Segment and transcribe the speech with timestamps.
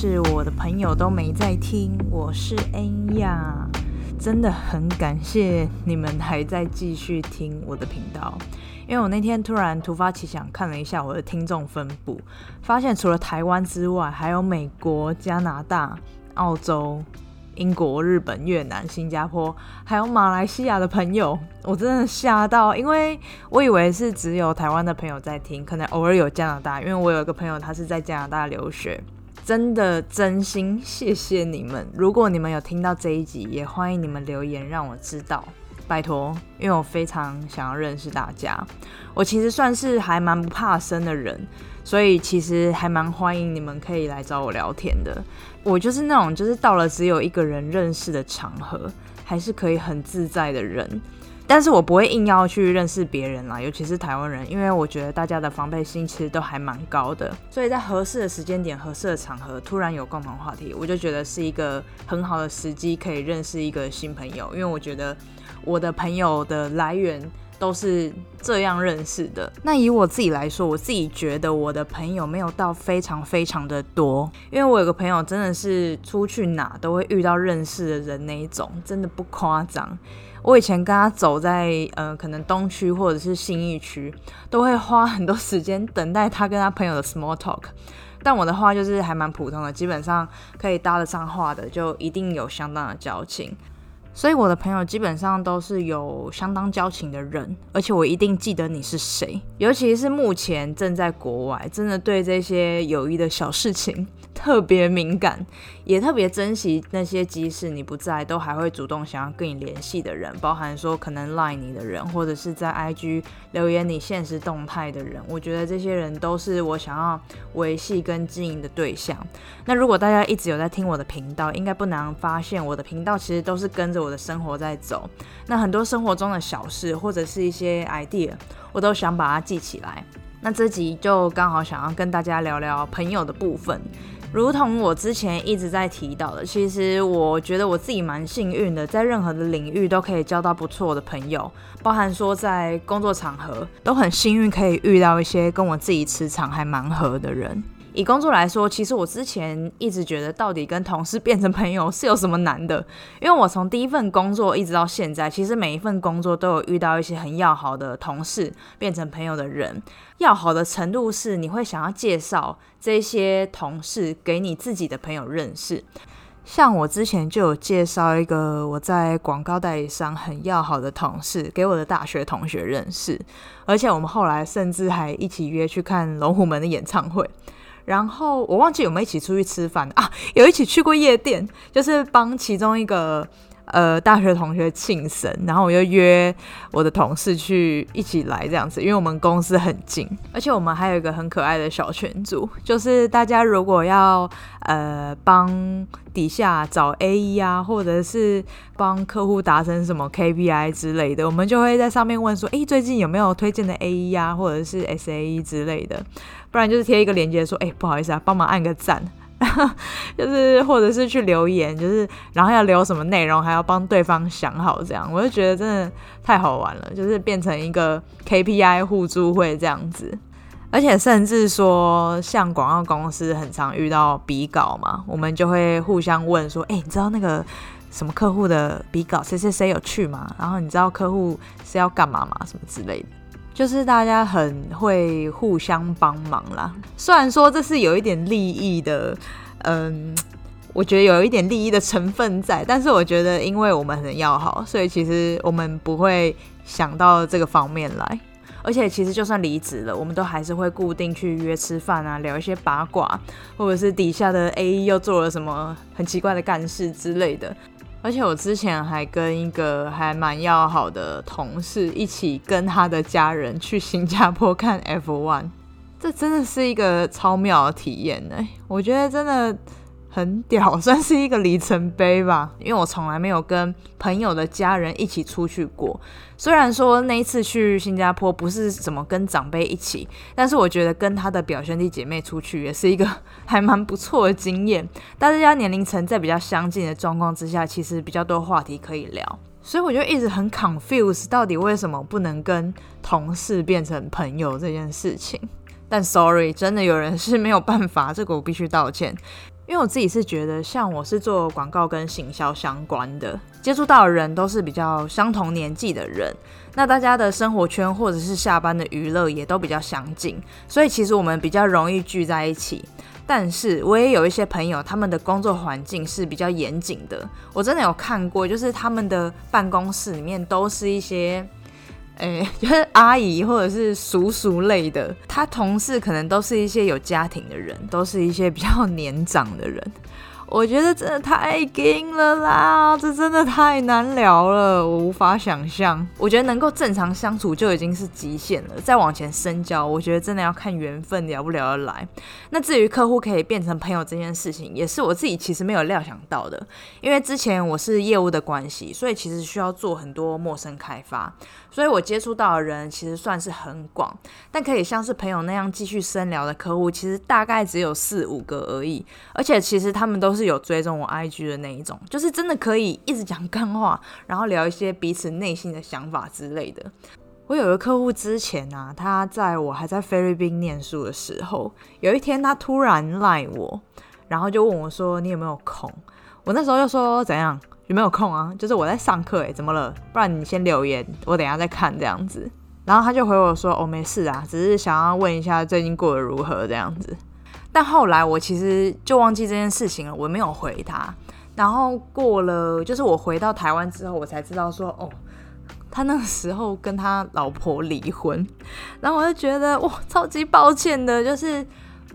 [0.00, 3.68] 是我的朋友都没在听，我是恩雅，
[4.16, 8.38] 真的很感谢你们还在继续听我的频道，
[8.86, 12.20] 因为我那天突然突发奇想看了一下我的听众分布，
[12.62, 15.98] 发现除了台湾之外，还有美国、加拿大、
[16.34, 17.02] 澳洲。
[17.56, 19.52] 英国、日本、越南、新加坡，
[19.84, 23.18] 还有马来西亚的朋友，我真的吓到，因为
[23.50, 29.02] 我以为是只有台湾的朋友在听，可能偶尔有加拿大，因为我有一个朋友他是在加拿大留学，
[29.48, 31.88] 真的真心谢谢你们。
[31.94, 35.42] 如果你们有听到这一集，也欢迎你们留言让我知道，
[35.86, 38.62] 拜托，因为我非常想要认识大家。
[39.14, 41.40] 我其实算是还蛮不怕生的人。
[41.82, 45.24] 所以其实还蛮欢迎你们可以来找我聊天的。
[45.62, 48.92] 我就是那种就是到了只有一个人认识的场合，
[49.24, 51.00] 还是可以很自在的人。
[51.48, 57.34] 但是我不会硬要去认识别人啦，尤其是台湾人，因为我觉得大家的防备心其实都还蛮高的。
[57.50, 64.48] 所以在合适的时间点、合适的场合，突然有共同话题，我就觉得是一个很好的时机，可以认识一个新朋友。
[64.52, 65.16] 因为我觉得
[65.64, 67.20] 我的朋友的来源。
[67.58, 69.52] 都是这样认识的。
[69.64, 79.98] 那以我自己来说，我自己觉得我的朋友没有到非常非常的多，因为我有个朋友真的是出去哪都会遇到认识的人那一种，真的不夸张。
[80.42, 84.14] 我以前跟他走在呃可能东区或者是信义区，
[84.48, 87.62] 都会花很多时间等待他跟他 朋友的 small talk。
[88.22, 90.26] 但我的话就是还蛮普通的，基本上
[90.58, 93.56] 可以搭得上话的，就一定有相当的交情。
[94.18, 104.08] 所以我的朋友基本上都是有相当交情的人，而且我一定记得你是谁，尤其是目前正在国外，真的对这些友谊的小事情。
[104.34, 105.44] 特别敏感，
[105.82, 115.20] 也特别珍惜那些即使你不在，都还会主动想要跟你联系的人，包含说可能 赖你的人，或者是在 IG 留言你现实动态的人。
[115.28, 117.20] 我觉得这些人都是我想要
[117.54, 119.18] 维系跟经营的对象。
[119.64, 125.08] 那如果大家一直有在听我的频道，应该不难发现，我的频道其实都是跟着我我的生活在走。
[125.46, 128.32] 那很多生活中的小事，或者是一些 idea，
[128.72, 130.02] 我都想把它记起来。
[130.40, 133.78] 那这集就刚好想要跟大家聊聊朋友的部分。
[134.32, 141.50] 如同我之前一直在提到的，其实我觉得我自己蛮幸运的，在任何的领域都可以交到不错的朋友，
[141.82, 147.62] 包含说在工作场合都很幸运可以遇到一些跟我自己磁场还蛮合的人。
[147.98, 152.78] 以工作来说，其实我之前一直觉得，到底跟同事变成朋友是有什么难的？
[153.20, 159.82] 因为我从第一份工作一直到现在，其实每一份工作都有遇到一些很要好的同事变成朋友的人。
[160.18, 165.82] 要好的程度是，你会想要介绍这些同事给你自己的朋友认识。
[166.44, 173.20] 像我之前就有介绍一个我在广告代理商很要好的同事给我的大学同学认识，
[173.66, 177.28] 而且我们后来甚至还一起约去看龙虎门的演唱会。
[177.88, 180.10] 然后我忘记有没有一起出去吃饭啊？
[180.34, 183.26] 有一起去过夜店，就是帮其中一个
[183.72, 186.34] 呃大学同学庆生，然后我就约
[186.72, 194.28] 我的同事去一起来这样子，因为我们公司很近，而且我们还有一个很可爱的小群组，就是大家如果要
[194.60, 198.44] 呃帮底下找 A E 啊，或者是
[198.76, 206.02] 帮客户达成什么 K P I 之类的，我们就会在上面问说，哎，最近有没有推荐的 A E 啊，或者是 S A E 之类的。
[206.50, 209.02] 不然就是贴一个链接说，哎，不好意思啊，帮忙按个赞，
[210.18, 215.90] 就是或者是去留言，就是然后要留什么内容，还要帮对方想好，这样我就觉得真的
[216.24, 220.16] 太好玩了，就是变成一个 KPI 互助会这样子，
[220.70, 227.44] 而且甚至说像广告公司很常遇到比稿嘛，我们就会互相问说，哎，你知道那个
[227.90, 230.28] 什么客户的比稿谁谁谁有去吗？
[230.38, 232.36] 然后你知道客户是要干嘛吗？
[232.44, 233.06] 什么之类的。
[233.58, 239.18] 就是大家很会互相帮忙啦，虽然说这是有一点利益的，
[239.64, 240.14] 嗯，
[240.72, 248.20] 我觉得有一点利益的成分在，但是我觉得因为我们很要好，所以其实我们不会想到这个方面来。
[248.62, 253.20] 而且其实就算离职了，我们都还是会固定去约吃饭啊，聊一些八卦，
[253.56, 257.56] 或者是底下的 A 又做了什么很奇怪的干事之类的。
[258.00, 265.50] 而且我之前还跟一个还蛮要好的同事一起跟他的家人去新加坡看 F1，
[265.98, 268.36] 这真的是一个超妙的体验呢。
[268.66, 269.56] 我觉得真的。
[270.08, 272.52] 很屌， 算是一个里程碑吧。
[272.58, 276.00] 因为我从来没有跟朋友的家人一起出去过。
[276.36, 283.08] 虽然说那一次去新加坡不是怎么跟长辈一起，但是我觉得跟他的表兄弟姐妹出去也是一个
[283.44, 284.88] 还蛮不错的经验。
[285.18, 289.38] 大家年龄层在比较相近的状况之下，其实比较多话题可以聊。
[289.60, 292.72] 所以我就一直很 confuse，到底为什么不能跟
[293.02, 295.38] 同事变成朋友这件事情。
[295.90, 299.14] 但 sorry，真的有人是没有办法，这个我必须道歉。
[299.68, 306.34] 因为我自己是觉得，像我是做广告跟行销相关的，接触到的人都是比较相同年纪的人，
[306.74, 312.82] 那大家的生活圈或者是下班的娱乐也都比较相近，所以其实我们比较容易聚在一起。
[313.26, 321.46] 但是我也有一些朋友，他们的工作环境是比较严谨的，我真的有看过，就是他们的办公室里面都是一些。
[322.18, 329.82] 哎， 就是阿姨或者是叔叔类的，他同事可能都是一些有家庭的人，都是一些比较年长的人。
[330.50, 336.06] 我觉得真的太硬了啦，这真的太难聊了，我无法想象。
[336.16, 342.08] 我觉得能够正常相处就已经是极限了，再往前深交，我觉得真的要看缘分聊不聊得来。
[342.48, 346.66] 那至于客户可以变成朋友这件事情，也是我自己其实没有料想到的，
[347.02, 351.30] 因为之前我是业务的关系，所以其实需要做很多陌生开发，
[351.70, 354.12] 所以我接触到的人其实算是很广，
[354.50, 360.48] 但可以像是朋友那样继续深聊的客户，其实大概只有四五个而已，而且其实他们都是。
[360.48, 366.90] 有追踪我 IG 的那一种，就是真的可以一直讲干话，然后聊一些彼此内心的想法之类的。
[367.48, 371.70] 我有个客户之前啊，他在我还在菲律宾念书的时候，
[372.00, 373.78] 有一天他突然赖我，
[374.26, 375.92] 然后就问我说：“你有没有空？”
[376.44, 377.60] 我那时候就说：“怎样？
[377.88, 378.52] 有没有空啊？
[378.58, 379.92] 就是我在上课，诶，怎么了？
[380.12, 382.48] 不然你先留言，我等下再看这样子。”
[382.84, 387.16] 然后他就回我说：“哦，没事啊，只是想要问一下最近过得如何这样子。”
[387.72, 391.14] 但后来我其实就忘记这件事情了，我没有回他。
[391.56, 395.08] 然后过了，就是我回到台湾之后，我才知道说，哦，
[395.90, 398.46] 他那个时候跟他老婆离婚。
[399.00, 401.66] 然后我就觉得，哇，超级抱歉的，就是。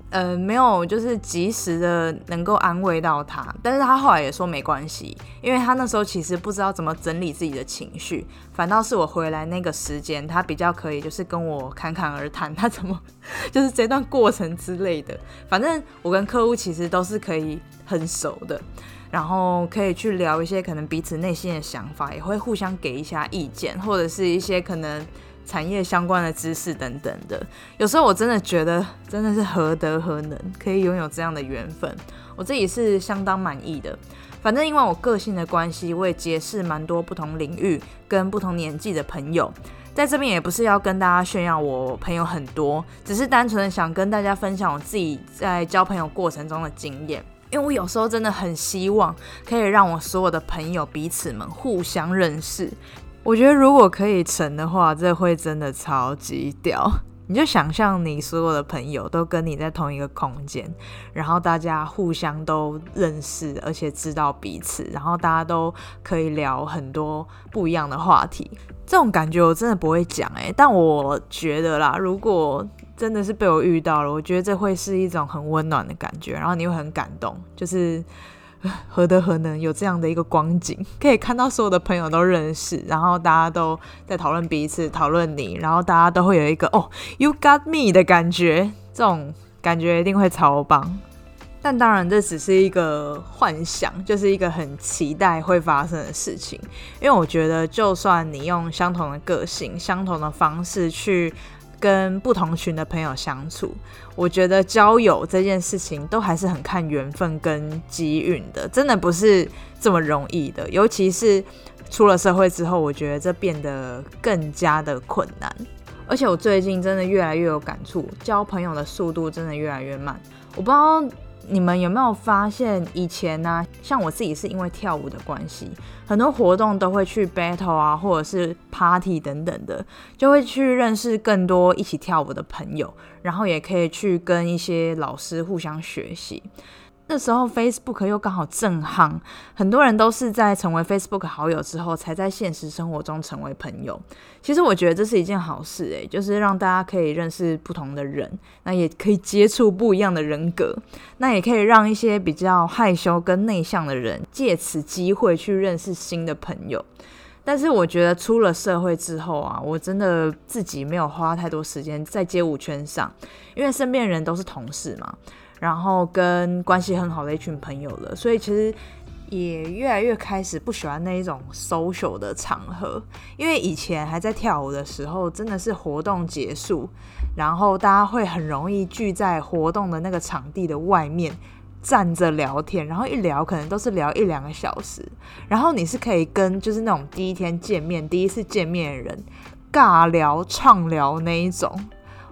[0.10, 13.00] 呃，没有，就是及时的能够安慰到他，但是他后来也说没关系，因为他那时候其实不知道怎么整理自己的情绪，反倒是我回来那个时间，他比较可以就是跟我侃侃而谈，他怎么
[13.52, 15.20] 就是这段过程之类的，
[15.50, 18.62] 反正我跟客户其实都是可以很熟的，
[19.10, 25.04] 然后可以去聊一些可能彼此内心的想法，也会互相给一下意见，或者是一些可能。
[25.46, 27.46] 产业相关的知识等等的，
[27.78, 31.96] 有时候我真的觉得真的是何德何能，可以拥有这样的缘分，
[32.36, 33.98] 我自己是相当满意的。
[34.42, 39.54] 反正因为我个性的关系，我也结识蛮多不同领域跟不同年纪的朋友。
[39.94, 47.24] 在这边也不是要跟大家炫耀我朋友很多，只是单纯的想跟大家分享我自己在交朋友过程中的经验。
[47.52, 49.16] 因为我有时候真的很希望
[49.46, 52.68] 可以让我所有的朋友彼此们互相认识。
[53.24, 56.92] 我觉得如果可以成的话，这会真的超级屌。
[57.28, 60.70] 你就想象你所有的朋友都跟你在同一个空间，
[61.14, 65.74] 然后大家互相都认识，而且知道彼此，然后大家都
[66.04, 68.52] 可以聊很多不一样的话题。
[68.86, 72.68] 这种感觉我真的不会讲诶，但我觉得啦，如果
[72.98, 78.04] 真的是被我遇到了，我觉得这会是一种很温暖的感觉，然后你会很感动，就是。
[78.88, 91.00] 何德何能有这样的一个光景， 可以看到所有的朋友都认识，然后大家都在讨论彼此，讨论你，然后大家都会有一个哦，You got me 的感觉，这种感觉一定会超棒。
[91.62, 96.60] 但当然，这只是一个幻想，就是一个很期待会发生的事情。
[97.00, 101.34] 因为我觉得，就算你用相同的个性、相同的方式去。
[101.84, 103.76] 跟不同群的朋友相处，
[104.16, 109.46] 我觉得交友这件事情都还是很看缘分跟机运的，真的不是
[109.82, 110.70] 这么容易的。
[110.70, 111.44] 尤其是
[111.90, 115.54] 出了社会之后，我觉得这变得更加的困难。
[116.08, 120.18] 而且我最近真的越来越有感触，交朋友的速度真的越来越慢。
[120.56, 121.04] 我不知道。
[121.50, 125.70] 你们有没有发现，以前呢，像我自己是因为跳舞的关系，
[126.06, 129.86] 很多活动都会去 battle 啊，或者是 party 等等的，
[130.18, 136.42] 就会去认识更多一起跳舞的朋友，然后也可以去跟一些老师互相学习。
[137.14, 139.14] 那时候 Facebook 又刚好正夯，
[139.54, 144.02] 很多人都是在成为 Facebook 好友之后，才在现实生活中成为朋友。
[144.42, 148.28] 其实我觉得这是一件好事，诶，就是让大家可以认识不同的人，
[148.64, 150.76] 那也可以接触不一样的人格，
[151.18, 156.84] 那也可以让一些比较害羞跟内向的人借此机会去认识新的朋友。
[157.46, 163.14] 但是我觉得出了社会之后啊，我真的自己没有花太多时间在街舞圈上，
[163.54, 165.14] 因为身边人都是同事嘛。
[165.64, 168.76] 然后跟关系很好的一群朋友了，所以其实
[169.30, 173.02] 也越来越开始不喜欢那一种 social 的场合，
[173.38, 176.90] 因为以前还在跳舞的时候，真的是活动结束，
[177.38, 181.34] 然后大家会很容易聚在活动的那个场地的外面
[181.82, 185.02] 站着聊天，然后一聊可能都是聊一两个小时，
[185.48, 189.24] 然后你是可以跟就是那种第一天见面、第一次见面的人
[189.72, 191.74] 尬聊、畅聊那一种，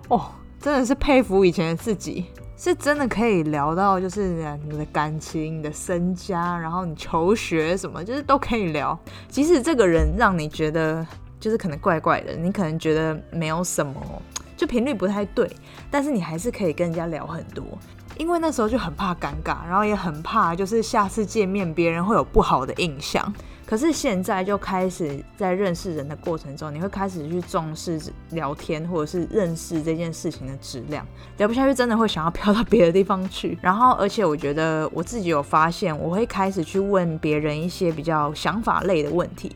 [0.09, 0.21] 哦，
[0.59, 2.25] 真的是佩服以前的自己。
[2.63, 8.95] 是真的可以聊到，就是你的感情、你的身家，然后你求学什么，就是都可以聊。
[9.27, 11.03] 即使这个人让你觉得
[11.39, 13.99] 就是可能怪怪的，你可能觉得没有什么，
[14.55, 15.51] 就频率不太对，
[15.89, 17.65] 但是你还是可以跟人家聊很多。
[18.19, 23.33] 因为那时候就很怕尴尬，然后也很怕就是下次见面别人会有不好的印象。
[23.71, 27.97] 可是现在就开始在认识人的过程中，你会开始去重视
[28.31, 31.07] 聊天或者是认识这件事情的质量。
[31.37, 33.57] 聊不下去，真的会想要飘到别的地方去。
[33.61, 39.55] 然后，而且我觉得我自己有发现，我会开始去问别人一些比较想法类的问题。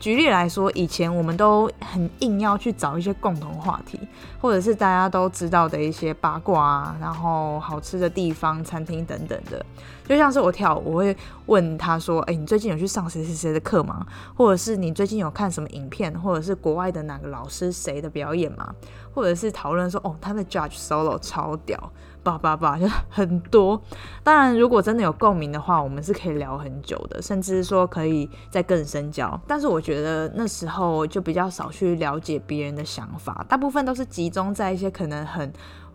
[0.00, 3.96] 举例来说，以前我们都很硬要去找一些共同话题，
[4.40, 9.64] 或者是大家都知道的一些八卦啊，然后好吃的地方、餐厅等等的。
[10.08, 11.16] 就像是我跳舞，我会
[11.46, 14.06] 问他说：“哎，你最近有去上谁谁谁的课吗？
[14.34, 18.74] 或者是你最近有看什么影片，或者是国外的哪个老师谁的表演吗？
[19.14, 21.92] 或者是讨论说，哦，他的 Judge Solo 超屌。”
[22.24, 23.82] 叭叭叭，就很多。
[24.22, 29.40] 当然，如果真的有共鸣的话，我们是可以聊很久的，甚至说可以再更深交。
[29.44, 35.52] 但是我觉得那时候就比较少去了解别人的想法，大部分都是集中在一些可能很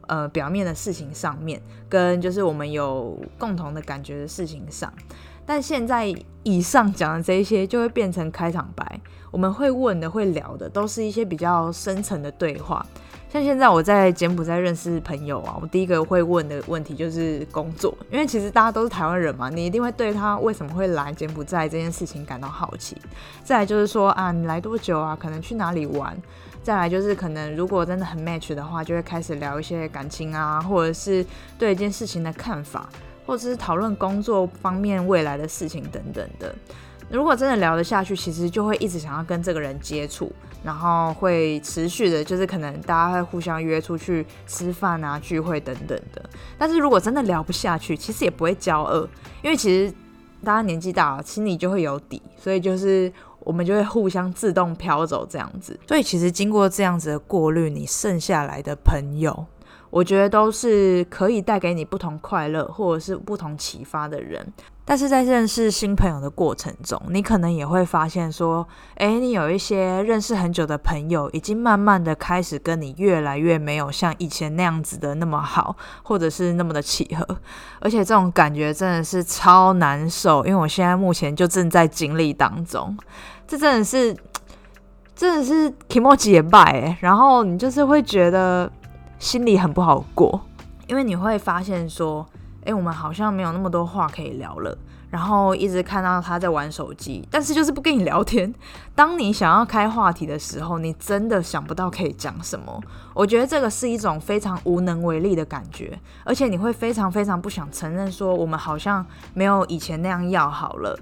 [0.07, 4.91] 呃表面的事情上面，跟就是我们有共同的感觉的事情上。
[5.45, 8.99] 但现在以上讲的这一些，就会变成开场白。
[9.31, 12.85] 我们会问的、会聊的，都是一些比较深层的对话。
[13.29, 22.95] 像现在我在柬埔寨认识朋友啊，我第一个会问的问题就是工作，因为其实大家都是台湾人嘛，你一定会对他为什么会来柬埔寨这件事情感到好奇。
[23.43, 25.15] 再来就是说啊，你来多久啊？
[25.19, 26.17] 可能去哪里玩？
[26.67, 31.25] 再来就是可能如果真的很 match 的话，就会开始聊一些感情啊，或者是
[31.57, 32.89] 对一件事情的看法，
[33.25, 36.53] 或者是讨论工作方面未来的事情等等的。
[37.09, 40.29] 如果真的聊得下去，其实就会一直想要跟这个人接触，
[40.62, 46.21] 然后会持续的，就是可能大家会互相约出去吃饭啊、聚会等等的。
[46.57, 49.07] 但是如果真的聊不下去，其实也不会骄傲，
[49.41, 49.89] 因为其实
[50.43, 53.09] 大家年纪大了，心里就会有底，所以就是
[53.48, 55.80] 我们就会互相自动飘走这样子。
[55.88, 59.46] 所以其实经过这样子的过滤，你剩下来的朋友。
[59.89, 64.46] 我觉得都是可以带给你不同快乐或者是不同启发的人，
[64.84, 75.74] 但是在认识新朋友的过程中，你可能也会发现说，诶，你有一些认识很久的朋友，已经慢慢的开始跟你越来越没有像以前那样子的那么好，
[76.04, 77.25] 或者是那么的契合，
[77.80, 82.96] 而且这种感觉真的是超难受，因为我现在目前就正在经历当中，
[83.48, 84.16] 这真的是，
[85.16, 88.72] 真的是提莫结拜哎，然后你就是会觉得。
[89.20, 90.39] 心里很不好过，
[90.86, 92.24] 因为你会发现说，
[92.66, 94.77] 哎，我们好像没有那么多话可以聊了。
[95.10, 98.54] 然后一直看到他在玩手机，但是就是不跟你聊天。
[98.94, 102.80] 当你想要开话题的时候，你真的想不到可以讲什么。
[103.16, 110.96] 我觉得这个是一种非常无能为力的感觉，而且你会非常非常不想承认说，我们好像没有以前那样要好了。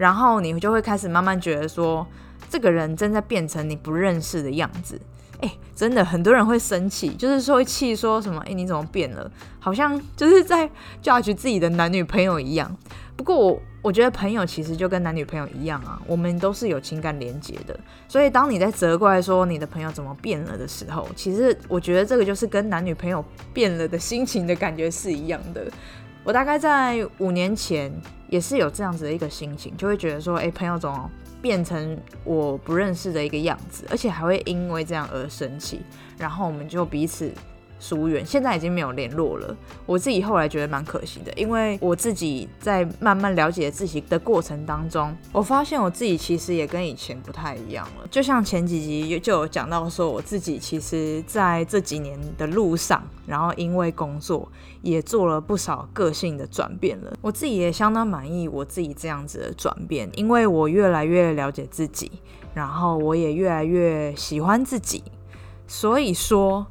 [0.00, 2.06] 然后你就会开始慢慢觉得说，
[2.48, 4.98] 这个人正在变成你不认识的样子。
[5.40, 8.40] 哎，真的很多人会生气，就是说会气说什么？
[8.46, 9.30] 哎，你怎么变了？
[9.58, 10.66] 好像就是在
[11.02, 12.74] judge 自己的男女朋友一样。
[13.14, 17.78] 不过我我觉得朋友其实就跟男女朋友一样啊，我们都是有情感连接的。
[18.08, 25.70] 所以当你在责怪说你的朋友怎么变了的时候，其实我觉得这个就是跟男女朋友变了的心情的感觉是一样的。
[26.24, 27.92] 我大概在五年前
[28.30, 31.10] 也是有这样子的一个心情，就会觉得说，哎，朋友总。
[31.42, 35.80] 变成我不认识的一个样子，而且还会因为这样而生气，
[36.18, 37.32] 然后我们就彼此。
[37.80, 39.56] 疏远，现在已经没有联络了。
[39.86, 48.06] 我自己后来觉得蛮可惜的，因为我自己在慢慢了解自己的过程当中，我发现我自己其实也跟以前不太一样了。
[48.10, 54.46] 就像前几集就有讲到说，我自己其实在这几年的路上，然后因为工作
[54.82, 57.12] 也做了不少个性的转变了。
[57.22, 62.12] 我自己也相当满意我自己这样子的转变，因为我越来越了解自己，
[62.52, 65.02] 然后我也越来越喜欢自己。
[65.66, 66.66] 所以说。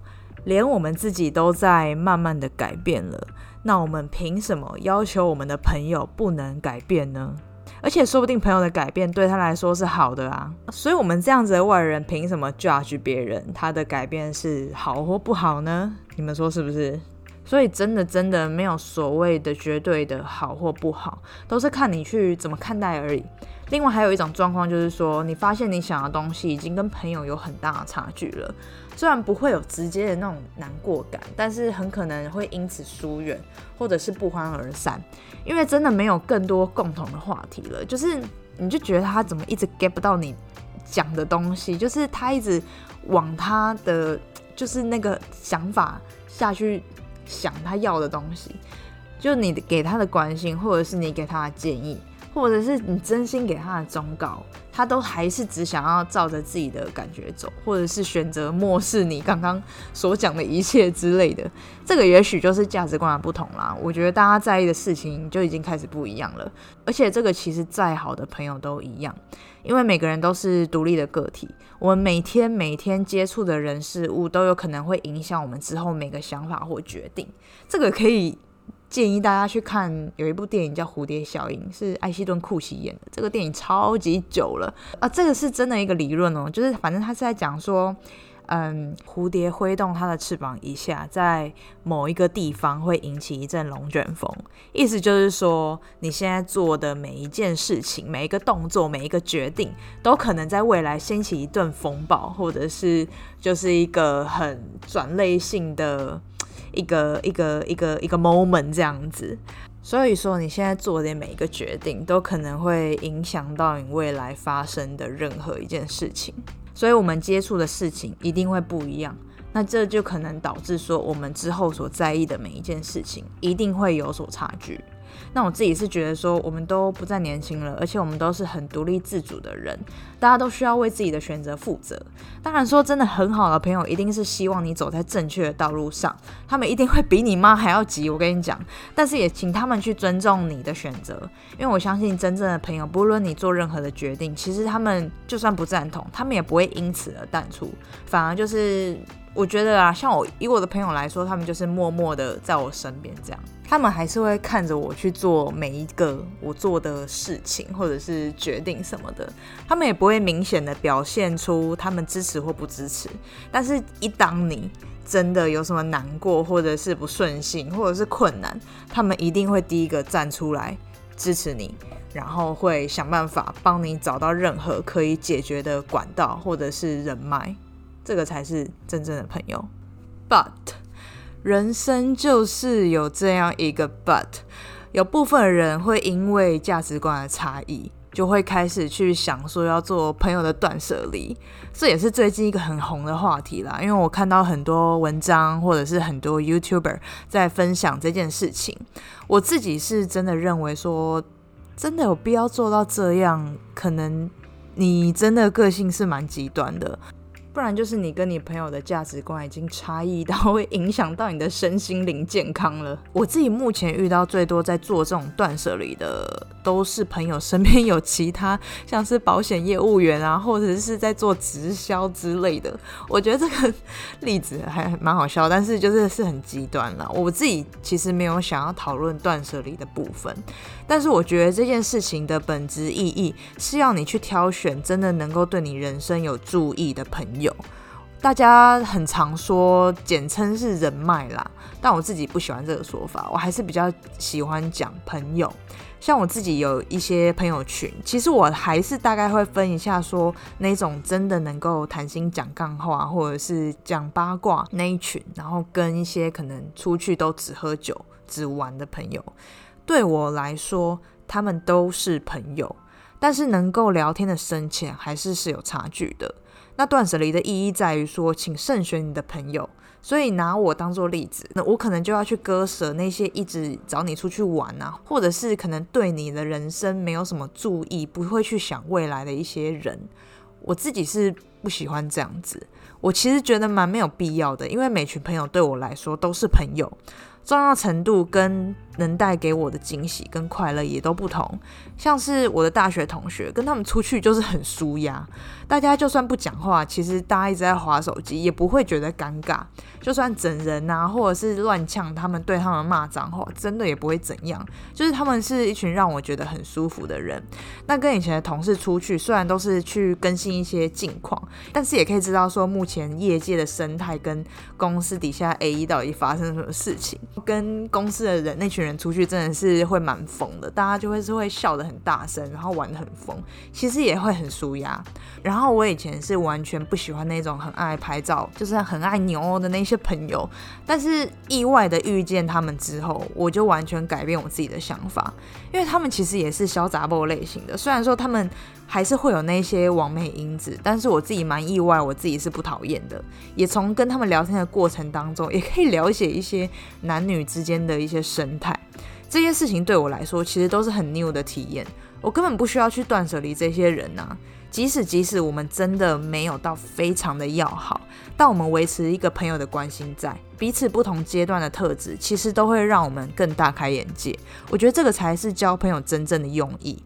[0.49, 3.27] 连我们自己都在慢慢的改变了，
[3.61, 7.35] 那我们凭什么要求我们的朋友不能改变呢？
[7.83, 15.95] 而且说不定朋友的改变对他来说是好的啊，所以我们这样子的外人凭什么 judge 别人他的改变是好或不好呢？
[16.15, 16.99] 你们说是不是？
[17.45, 23.23] 所以真的真的没有所谓的绝对的好或不好，都是看你去怎么看待而已。
[23.69, 28.53] 另外还有一种状况就是说，你发现你想要东西已经跟朋友有很大的差距了。
[28.95, 33.39] 虽然不会有直接的那种难过感，但是很可能会因此疏远，
[33.77, 35.01] 或者是不欢而散，
[35.45, 37.85] 因为真的没有更多共同的话题了。
[37.85, 38.21] 就是
[38.57, 40.35] 你就觉得他怎么一直 get 不到你
[40.83, 42.61] 讲的东西，就是他一直
[43.07, 44.19] 往他的
[44.55, 46.83] 就是那个想法下去
[47.25, 48.53] 想他要的东西，
[49.17, 51.97] 就你给他的关心，或者是你给他的建议。
[52.39, 59.61] 或者是你真心给他的忠告，他都还是只想要照着自己的感觉走，或者是选择漠视你刚刚
[59.93, 61.49] 所讲的一切之类的。
[61.85, 63.75] 这个也许就是价值观的不同啦。
[63.81, 66.51] 我觉得大家在意的事情就已经开始不一样了。
[66.85, 69.15] 而且这个其实再好的朋友都一样，
[69.63, 77.27] 因为每个人都是独立的个体，我们每天每天接触的人事物都有可能会影响我们之后每个想法或决定。
[77.67, 78.37] 这个可以。
[78.89, 83.01] 建议大家去看有一部电影叫《蝴蝶效应》，是艾希顿·库奇演的。
[83.11, 87.95] 这个电影超级久了啊，这个是真的一个理论哦，就是反正他是在讲说，
[88.47, 91.53] 嗯，蝴蝶挥动它的翅膀一下，在
[91.83, 94.27] 某一个地方会引起一阵龙卷风。
[94.73, 103.07] 意思就是说，你现在做的每一件事情、每一个动作、每一个决定，都可能在未来掀起一顿风暴，或者是
[103.39, 106.19] 就是一个很转类性的。
[106.79, 109.37] 一个一个一个一个 moment 这样子，
[109.83, 116.33] 所以说你现在做的每一个决定，都可能会影响到你未来发生的任何一件事情，
[116.73, 119.13] 所以我们接触的事情一定会不一样，
[119.51, 124.79] 那这就可能导致说我们之后所在意的每一件事情，一定会有所差距。
[125.33, 129.77] 那我自己是觉得说，我们都不再年轻了，而且我们都是很独立自主的人，
[130.19, 132.01] 大家都需要为自己的选择负责。
[132.41, 136.15] 当然说，真的很好的朋友，一定是希望你走在正确的道路上，
[136.47, 138.09] 他们一定会比你妈还要急。
[138.09, 138.59] 我跟你讲，
[138.95, 141.21] 但是也请他们去尊重你的选择，
[141.57, 147.71] 因为我相信真正的朋友，不论你做任何的决定，其实他们就算不赞同，他们也不会因此而淡出，
[148.05, 148.97] 反而就是。
[149.35, 159.31] 我觉得啊，像我以我的朋友来说，他们就是默默的在我身边这样，他们还是会看着我去做每一个我做的事情或者是决定什么的，
[159.67, 163.07] 他们也不会明显的表现出他们支持或不支持，
[163.51, 164.69] 但是一当你
[165.05, 170.75] 真的有什么难过或者是不顺心或者是困难，他们一定会第一个站出来
[171.15, 171.73] 支持你，
[172.13, 177.55] 然后会想办法帮你找到任何可以解决的管道或者是人脉。
[178.09, 179.63] 这个才是真正的朋友
[180.27, 180.47] ，but
[181.43, 184.25] 人生就是有这样一个 but，
[184.93, 191.37] 有部分人会因为价值观的差异，就会开始去想说要做朋友的断舍离，
[191.71, 193.77] 这也是最近一个很红的话题啦。
[193.79, 198.75] 因为我看到很多文章或者是很多 YouTuber 在分享这件事情，
[199.27, 201.23] 我自己是真的认为说，
[201.77, 204.27] 真的有必要做到这样，可能
[204.73, 206.97] 你真的个性是蛮极端的。
[207.59, 212.97] 不然就是你跟你朋友的价值观已经差异到会影响到你的身心灵健康了。
[213.11, 222.79] 我自己目前遇到最多在做这种断舍离的，都是朋友身边有其他像是保险业务员啊，或者是在做直销之类的。
[223.09, 223.73] 我觉得这个
[224.21, 227.11] 例子还蛮好笑，但是就是是很极端了。
[227.13, 230.33] 我自己其实没有想要讨论断舍离的部分，
[230.89, 237.55] 但是我觉得这件事情的本质意义是要你去挑选真的能够对你人生有注意的朋友。
[238.19, 245.49] 大家很常说，简称是人脉啦，但我自己不喜欢这个说法，我还是比较喜欢讲朋友。
[246.01, 257.95] 像我自己有一些朋友群，其实我还是大概会分一下，说那种真的能够谈心讲干话，或者是讲八卦那一群，然后跟一些可能出去都只喝酒、
[258.27, 259.23] 只玩的朋友，
[259.89, 262.75] 对我来说，他们都是朋友，
[263.17, 266.35] 但是能够聊天的深浅还是是有差距的。
[266.75, 269.67] 那断舍离的意义在于说，请慎选你的朋友。
[269.99, 279.99] 所以拿我当做例子，那我可能就要去割舍那些一直找你出去玩啊，或者是可能对你的人生没有什么注意，不会去想未来的一些人。
[280.61, 282.67] 我自己是不喜欢这样子，
[283.01, 286.95] 我其实觉得蛮没有必要的，因为每群朋友对我来说都是朋友，
[287.43, 288.75] 重要程度跟。
[288.99, 291.59] 能带给我的惊喜跟快乐也都不同，
[291.97, 295.27] 像是我的大学同学，跟他们出去就是很舒压，
[295.67, 299.61] 大家就算不讲话，其实大家一直在划手机，也不会觉得尴尬。
[299.99, 304.65] 就算整人啊，或者是乱呛他们，对他们骂脏话，真的也不会怎样。
[304.93, 307.41] 就是他们是一群让我觉得很舒服的人。
[307.87, 311.41] 那跟以前的同事出去，虽然都是去更新一些近况，
[311.73, 314.43] 但是也可以知道说目前业界的生态跟
[314.77, 318.88] 公司底下 A 一到底发生什么事情，跟公司的人那群人。
[318.97, 323.37] 出去真的是会蛮疯的，大家就会是会笑得很大声，然后玩得很疯，
[323.71, 325.03] 其实也会很舒压。
[325.43, 330.49] 然后我以前是完全不喜欢那种很爱拍照，就是很爱牛的那些朋友，
[330.85, 335.33] 但是意外的遇见他们之后，我就完全改变我自己的想法，
[335.73, 338.49] 因为他们其实也是小杂波类型的，虽然说他们
[338.91, 343.23] 还是会有那些完美因子，但是我自己蛮意外，我自己是不讨厌的，
[343.55, 346.67] 也从跟他们聊天的过程当中，也可以了解一些
[347.01, 348.77] 男女之间的一些生态，
[349.29, 351.85] 这些事情对我来说其实都是很 new 的体验，
[352.19, 354.35] 我根本不需要去断舍离这些人呐。
[354.71, 358.01] 即使即使我们真的没有到非常的要好，
[358.35, 364.37] 但我们维持一个朋友的关心，在彼此不同阶段的特质，其实都会让我们更大开眼界。
[364.69, 367.01] 我觉得这个才是交朋友真正的用意。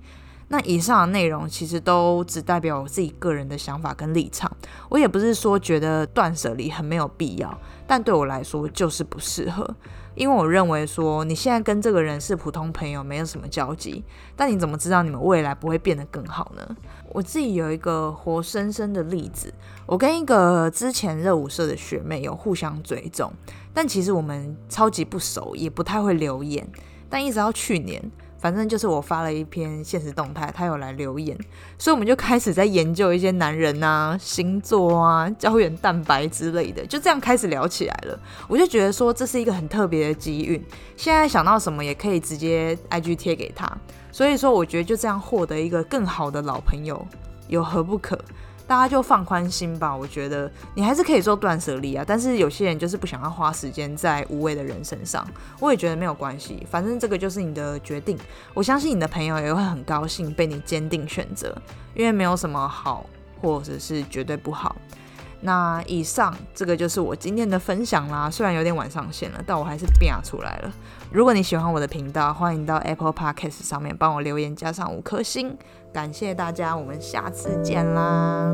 [0.54, 4.56] 那以上的内容其实都只代表我自己个人的想法跟立场，
[4.88, 9.68] 我也不是说觉得断舍离很没有必要，但对我来说就是不适合。
[10.14, 14.04] 因为我认为说你现在跟这个人是普通朋友，没有什么交集，
[14.36, 16.78] 但你怎么知道你们未来不会变得更好呢？
[17.10, 19.52] 我自己有一个活生生的例子，
[19.88, 23.34] 我跟一个之前热舞社的学妹有互相追踪，
[23.74, 26.70] 但其实我们超级不熟，也不太会留言，
[27.10, 28.00] 但一直到去年。
[28.44, 31.34] 反正就是我发了一篇现实动态，他有来留言，
[31.78, 38.20] 所以我们就开始在研究一些男人啊、星座啊、胶原蛋白之类的，就这样开始聊起来了。
[38.50, 40.62] 我就觉得说这是一个很特别的机遇，
[40.98, 43.66] 现在想到什么也可以直接 IG 贴给他，
[44.12, 47.08] 所以说我觉得就这样获得一个更好的老朋友，
[47.48, 48.20] 有何不可？
[48.66, 52.04] 大家就放宽心吧，我觉得你还是可以做断舍离啊。
[52.08, 55.28] 但是有些人就是不想要花时间在无谓的人身上，
[55.60, 58.18] 我也觉得没有关系，反正这个就是你的决定。
[58.54, 61.56] 我相信你的朋友也会很高兴被你坚定选择，
[61.94, 63.06] 因为没有什么好
[63.42, 64.76] 或者是绝对不好。
[65.42, 70.72] 那以上这个就是我今天的分享啦，虽然有点晚上线了，但我还是变出来了。
[71.14, 75.56] 如果你喜欢我的频道，欢迎到 Apple Podcast 上面帮我留言加上五颗星。
[75.94, 78.52] 感谢大家，我们下次见啦。